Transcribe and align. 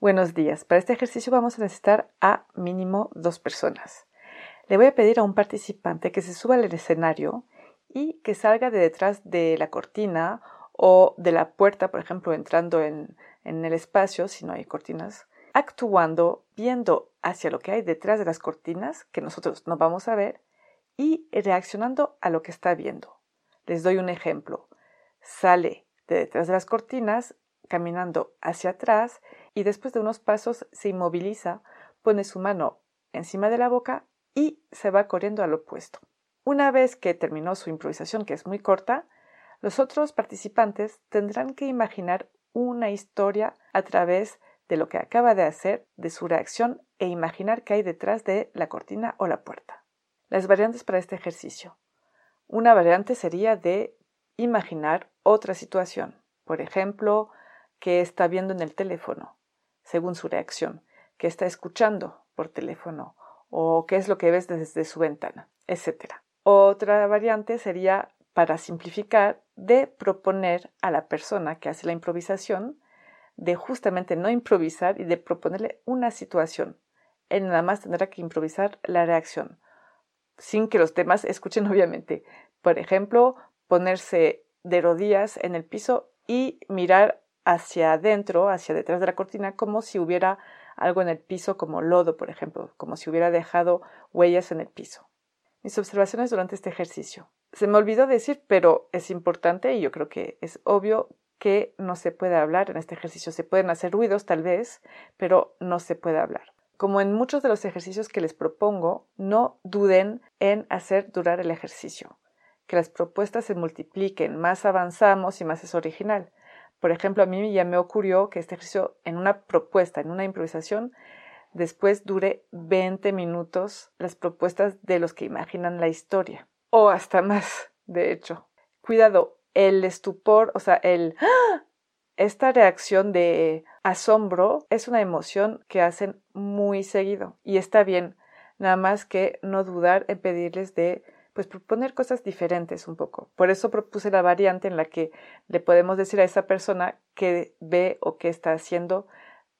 Buenos 0.00 0.32
días. 0.32 0.64
Para 0.64 0.78
este 0.78 0.94
ejercicio 0.94 1.30
vamos 1.30 1.58
a 1.58 1.62
necesitar 1.62 2.08
a 2.22 2.46
mínimo 2.54 3.10
dos 3.12 3.38
personas. 3.38 4.06
Le 4.66 4.78
voy 4.78 4.86
a 4.86 4.94
pedir 4.94 5.18
a 5.18 5.22
un 5.22 5.34
participante 5.34 6.10
que 6.10 6.22
se 6.22 6.32
suba 6.32 6.54
al 6.54 6.64
escenario 6.64 7.44
y 7.86 8.14
que 8.22 8.34
salga 8.34 8.70
de 8.70 8.78
detrás 8.78 9.20
de 9.24 9.58
la 9.58 9.68
cortina 9.68 10.40
o 10.72 11.14
de 11.18 11.32
la 11.32 11.50
puerta, 11.50 11.90
por 11.90 12.00
ejemplo, 12.00 12.32
entrando 12.32 12.82
en, 12.82 13.14
en 13.44 13.62
el 13.66 13.74
espacio, 13.74 14.26
si 14.28 14.46
no 14.46 14.54
hay 14.54 14.64
cortinas, 14.64 15.26
actuando, 15.52 16.46
viendo 16.56 17.10
hacia 17.20 17.50
lo 17.50 17.58
que 17.58 17.72
hay 17.72 17.82
detrás 17.82 18.18
de 18.18 18.24
las 18.24 18.38
cortinas, 18.38 19.04
que 19.12 19.20
nosotros 19.20 19.66
no 19.66 19.76
vamos 19.76 20.08
a 20.08 20.14
ver, 20.14 20.40
y 20.96 21.28
reaccionando 21.30 22.16
a 22.22 22.30
lo 22.30 22.40
que 22.40 22.52
está 22.52 22.74
viendo. 22.74 23.18
Les 23.66 23.82
doy 23.82 23.98
un 23.98 24.08
ejemplo. 24.08 24.66
Sale 25.20 25.84
de 26.08 26.20
detrás 26.20 26.46
de 26.46 26.54
las 26.54 26.64
cortinas, 26.64 27.34
caminando 27.68 28.34
hacia 28.40 28.70
atrás, 28.70 29.20
y 29.54 29.62
después 29.62 29.92
de 29.92 30.00
unos 30.00 30.18
pasos 30.18 30.66
se 30.72 30.88
inmoviliza, 30.88 31.62
pone 32.02 32.24
su 32.24 32.38
mano 32.38 32.80
encima 33.12 33.50
de 33.50 33.58
la 33.58 33.68
boca 33.68 34.04
y 34.34 34.62
se 34.70 34.90
va 34.90 35.08
corriendo 35.08 35.42
al 35.42 35.54
opuesto. 35.54 36.00
Una 36.44 36.70
vez 36.70 36.96
que 36.96 37.14
terminó 37.14 37.54
su 37.54 37.70
improvisación, 37.70 38.24
que 38.24 38.34
es 38.34 38.46
muy 38.46 38.58
corta, 38.58 39.06
los 39.60 39.78
otros 39.78 40.12
participantes 40.12 41.00
tendrán 41.08 41.54
que 41.54 41.66
imaginar 41.66 42.30
una 42.52 42.90
historia 42.90 43.56
a 43.72 43.82
través 43.82 44.40
de 44.68 44.76
lo 44.76 44.88
que 44.88 44.98
acaba 44.98 45.34
de 45.34 45.42
hacer, 45.42 45.86
de 45.96 46.10
su 46.10 46.28
reacción 46.28 46.80
e 46.98 47.06
imaginar 47.06 47.64
qué 47.64 47.74
hay 47.74 47.82
detrás 47.82 48.24
de 48.24 48.50
la 48.54 48.68
cortina 48.68 49.16
o 49.18 49.26
la 49.26 49.42
puerta. 49.42 49.84
Las 50.28 50.46
variantes 50.46 50.84
para 50.84 50.98
este 50.98 51.16
ejercicio. 51.16 51.76
Una 52.46 52.72
variante 52.72 53.14
sería 53.14 53.56
de 53.56 53.96
imaginar 54.36 55.10
otra 55.22 55.54
situación, 55.54 56.22
por 56.44 56.60
ejemplo, 56.60 57.30
que 57.78 58.00
está 58.00 58.28
viendo 58.28 58.54
en 58.54 58.60
el 58.60 58.74
teléfono, 58.74 59.36
según 59.90 60.14
su 60.14 60.28
reacción, 60.28 60.82
que 61.18 61.26
está 61.26 61.46
escuchando 61.46 62.22
por 62.36 62.48
teléfono 62.48 63.16
o 63.50 63.86
qué 63.86 63.96
es 63.96 64.06
lo 64.06 64.18
que 64.18 64.30
ves 64.30 64.46
desde 64.46 64.84
su 64.84 65.00
ventana, 65.00 65.48
etc. 65.66 66.14
Otra 66.44 67.04
variante 67.08 67.58
sería, 67.58 68.08
para 68.32 68.56
simplificar, 68.56 69.42
de 69.56 69.88
proponer 69.88 70.70
a 70.80 70.92
la 70.92 71.08
persona 71.08 71.58
que 71.58 71.68
hace 71.68 71.86
la 71.86 71.92
improvisación 71.92 72.78
de 73.36 73.56
justamente 73.56 74.14
no 74.14 74.30
improvisar 74.30 75.00
y 75.00 75.04
de 75.04 75.16
proponerle 75.16 75.80
una 75.84 76.12
situación. 76.12 76.78
Él 77.28 77.48
nada 77.48 77.62
más 77.62 77.80
tendrá 77.80 78.08
que 78.08 78.20
improvisar 78.20 78.78
la 78.84 79.06
reacción, 79.06 79.58
sin 80.38 80.68
que 80.68 80.78
los 80.78 80.94
demás 80.94 81.24
escuchen 81.24 81.66
obviamente. 81.70 82.22
Por 82.62 82.78
ejemplo, 82.78 83.34
ponerse 83.66 84.44
de 84.62 84.80
rodillas 84.82 85.36
en 85.42 85.56
el 85.56 85.64
piso 85.64 86.12
y 86.28 86.60
mirar 86.68 87.22
hacia 87.44 87.92
adentro, 87.92 88.48
hacia 88.48 88.74
detrás 88.74 89.00
de 89.00 89.06
la 89.06 89.14
cortina, 89.14 89.56
como 89.56 89.82
si 89.82 89.98
hubiera 89.98 90.38
algo 90.76 91.02
en 91.02 91.08
el 91.08 91.18
piso, 91.18 91.56
como 91.56 91.82
lodo, 91.82 92.16
por 92.16 92.30
ejemplo, 92.30 92.70
como 92.76 92.96
si 92.96 93.10
hubiera 93.10 93.30
dejado 93.30 93.82
huellas 94.12 94.50
en 94.52 94.60
el 94.60 94.68
piso. 94.68 95.08
Mis 95.62 95.76
observaciones 95.78 96.30
durante 96.30 96.54
este 96.54 96.70
ejercicio. 96.70 97.28
Se 97.52 97.66
me 97.66 97.76
olvidó 97.76 98.06
decir, 98.06 98.42
pero 98.46 98.88
es 98.92 99.10
importante 99.10 99.74
y 99.74 99.80
yo 99.80 99.90
creo 99.90 100.08
que 100.08 100.38
es 100.40 100.60
obvio 100.64 101.08
que 101.38 101.74
no 101.78 101.96
se 101.96 102.12
puede 102.12 102.36
hablar 102.36 102.70
en 102.70 102.76
este 102.76 102.94
ejercicio. 102.94 103.32
Se 103.32 103.44
pueden 103.44 103.70
hacer 103.70 103.92
ruidos 103.92 104.26
tal 104.26 104.42
vez, 104.42 104.80
pero 105.16 105.56
no 105.58 105.80
se 105.80 105.96
puede 105.96 106.18
hablar. 106.18 106.52
Como 106.76 107.00
en 107.00 107.12
muchos 107.12 107.42
de 107.42 107.48
los 107.48 107.64
ejercicios 107.64 108.08
que 108.08 108.20
les 108.20 108.32
propongo, 108.32 109.06
no 109.16 109.58
duden 109.64 110.22
en 110.38 110.66
hacer 110.70 111.12
durar 111.12 111.40
el 111.40 111.50
ejercicio. 111.50 112.18
Que 112.66 112.76
las 112.76 112.88
propuestas 112.88 113.44
se 113.44 113.54
multipliquen, 113.54 114.36
más 114.36 114.64
avanzamos 114.64 115.40
y 115.40 115.44
más 115.44 115.64
es 115.64 115.74
original. 115.74 116.30
Por 116.80 116.90
ejemplo, 116.90 117.22
a 117.22 117.26
mí 117.26 117.52
ya 117.52 117.64
me 117.64 117.76
ocurrió 117.76 118.30
que 118.30 118.38
este 118.38 118.54
ejercicio 118.54 118.96
en 119.04 119.16
una 119.16 119.42
propuesta, 119.42 120.00
en 120.00 120.10
una 120.10 120.24
improvisación, 120.24 120.92
después 121.52 122.04
dure 122.04 122.44
20 122.52 123.12
minutos 123.12 123.92
las 123.98 124.16
propuestas 124.16 124.76
de 124.82 124.98
los 124.98 125.12
que 125.12 125.26
imaginan 125.26 125.78
la 125.78 125.88
historia. 125.88 126.48
O 126.70 126.88
hasta 126.88 127.22
más, 127.22 127.70
de 127.86 128.12
hecho. 128.12 128.48
Cuidado, 128.80 129.38
el 129.54 129.84
estupor, 129.84 130.52
o 130.54 130.60
sea, 130.60 130.74
el... 130.74 131.14
¡ah! 131.20 131.64
Esta 132.16 132.52
reacción 132.52 133.12
de 133.12 133.64
asombro 133.82 134.66
es 134.68 134.88
una 134.88 135.00
emoción 135.00 135.64
que 135.68 135.80
hacen 135.80 136.20
muy 136.34 136.82
seguido 136.82 137.38
y 137.44 137.56
está 137.56 137.82
bien, 137.82 138.14
nada 138.58 138.76
más 138.76 139.06
que 139.06 139.38
no 139.42 139.64
dudar 139.64 140.04
en 140.08 140.18
pedirles 140.18 140.74
de 140.74 141.02
pues 141.32 141.46
proponer 141.46 141.94
cosas 141.94 142.22
diferentes 142.22 142.88
un 142.88 142.96
poco. 142.96 143.30
Por 143.36 143.50
eso 143.50 143.70
propuse 143.70 144.10
la 144.10 144.22
variante 144.22 144.68
en 144.68 144.76
la 144.76 144.84
que 144.84 145.12
le 145.48 145.60
podemos 145.60 145.96
decir 145.96 146.20
a 146.20 146.24
esa 146.24 146.46
persona 146.46 146.98
que 147.14 147.54
ve 147.60 147.98
o 148.00 148.18
que 148.18 148.28
está 148.28 148.52
haciendo 148.52 149.06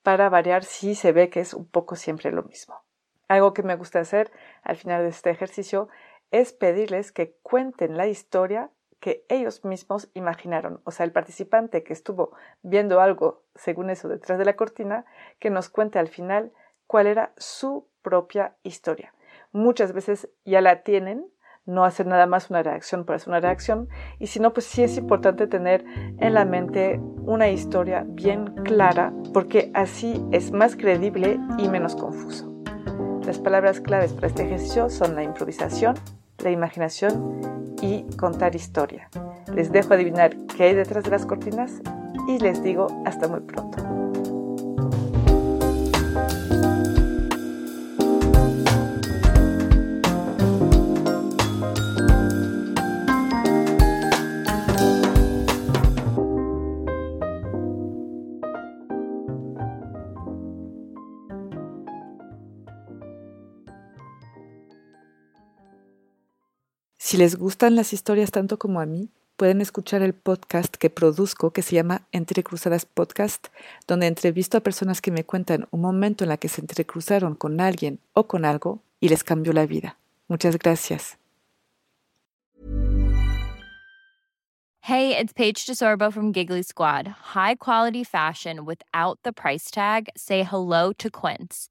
para 0.03 0.29
variar 0.29 0.65
si 0.65 0.95
se 0.95 1.13
ve 1.13 1.31
que 1.31 1.41
es 1.41 1.55
un 1.55 1.67
poco 1.67 1.97
siempre 1.97 2.33
lo 2.33 2.43
mismo. 2.43 2.83
Algo 3.29 3.53
que 3.53 3.63
me 3.63 3.77
gusta 3.77 4.01
hacer 4.01 4.33
al 4.63 4.77
final 4.77 5.03
de 5.03 5.11
este 5.11 5.31
ejercicio 5.31 5.89
es 6.31 6.53
pedirles 6.53 7.13
que 7.13 7.37
cuenten 7.43 7.97
la 7.97 8.07
historia 8.07 8.71
que 9.01 9.25
ellos 9.29 9.65
mismos 9.65 10.11
imaginaron. 10.15 10.81
O 10.85 10.91
sea, 10.91 11.05
el 11.05 11.13
participante 11.13 11.83
que 11.83 11.93
estuvo 11.93 12.37
viendo 12.63 13.01
algo, 13.01 13.43
según 13.55 13.91
eso, 13.91 14.09
detrás 14.09 14.39
de 14.39 14.45
la 14.45 14.57
cortina, 14.57 15.07
que 15.39 15.51
nos 15.51 15.71
cuente 15.71 15.99
al 15.99 16.09
final 16.09 16.53
cuál 16.87 17.07
era 17.07 17.33
su 17.37 17.89
propia 18.03 18.57
historia. 18.63 19.15
Muchas 19.53 19.93
veces 19.93 20.29
ya 20.45 20.61
la 20.61 20.83
tienen, 20.83 21.27
no 21.71 21.85
hacer 21.85 22.07
nada 22.07 22.27
más 22.27 22.51
una 22.51 22.63
reacción 22.63 23.05
por 23.05 23.17
hacer 23.17 23.29
una 23.29 23.41
reacción, 23.41 23.89
y 24.19 24.27
si 24.27 24.41
no, 24.41 24.53
pues 24.53 24.67
sí 24.67 24.83
es 24.83 24.97
importante 24.97 25.47
tener 25.47 25.85
en 26.19 26.35
la 26.35 26.45
mente 26.45 27.01
una 27.25 27.49
historia 27.49 28.05
bien 28.07 28.55
clara, 28.65 29.13
porque 29.33 29.71
así 29.75 30.23
es 30.33 30.53
más 30.53 30.77
creíble 30.77 31.39
y 31.59 31.69
menos 31.69 31.97
confuso. 31.97 32.53
Las 33.25 33.39
palabras 33.39 33.81
claves 33.81 34.13
para 34.13 34.27
este 34.27 34.45
ejercicio 34.45 34.91
son 34.91 35.15
la 35.15 35.23
improvisación, 35.23 35.95
la 36.43 36.51
imaginación 36.51 37.41
y 37.81 38.05
contar 38.17 38.55
historia. 38.55 39.09
Les 39.55 39.71
dejo 39.71 39.95
adivinar 39.95 40.37
qué 40.57 40.65
hay 40.65 40.75
detrás 40.75 41.05
de 41.05 41.11
las 41.11 41.27
cortinas 41.27 41.81
y 42.29 42.39
les 42.39 42.63
digo 42.63 42.89
hasta 43.05 43.29
muy 43.29 43.41
pronto. 43.41 43.90
Si 67.11 67.17
les 67.17 67.35
gustan 67.35 67.75
las 67.75 67.93
historias 67.93 68.31
tanto 68.31 68.57
como 68.57 68.81
a 68.81 68.87
mí, 68.87 69.09
pueden 69.37 69.61
escuchar 69.61 70.01
el 70.01 70.15
podcast 70.15 70.77
que 70.77 70.91
produzco 70.91 71.53
que 71.53 71.61
se 71.61 71.75
llama 71.75 72.07
Entre 72.13 72.45
Cruzadas 72.45 72.87
Podcast, 72.87 73.49
donde 73.89 74.07
entrevisto 74.07 74.57
a 74.57 74.61
personas 74.61 75.01
que 75.01 75.11
me 75.11 75.25
cuentan 75.25 75.67
un 75.73 75.81
momento 75.81 76.23
en 76.23 76.29
la 76.29 76.37
que 76.37 76.49
se 76.49 76.61
entrecruzaron 76.61 77.35
con 77.35 77.61
alguien 77.61 77.99
o 78.13 78.29
con 78.29 78.45
algo 78.45 78.79
y 79.01 79.09
les 79.09 79.25
cambió 79.25 79.53
la 79.53 79.67
vida. 79.67 79.99
Muchas 80.29 80.57
gracias. 80.57 81.19
Hey, 84.83 85.17
it's 85.19 85.33
Paige 85.33 85.67
DeSorbo 85.67 86.13
from 86.13 86.33
Giggly 86.33 86.63
Squad. 86.63 87.09
High 87.35 87.57
quality 87.57 88.05
fashion 88.05 88.65
without 88.65 89.19
the 89.25 89.33
price 89.33 89.73
tag. 89.73 90.11
Say 90.17 90.45
hello 90.45 90.93
to 90.99 91.11
Quince. 91.11 91.71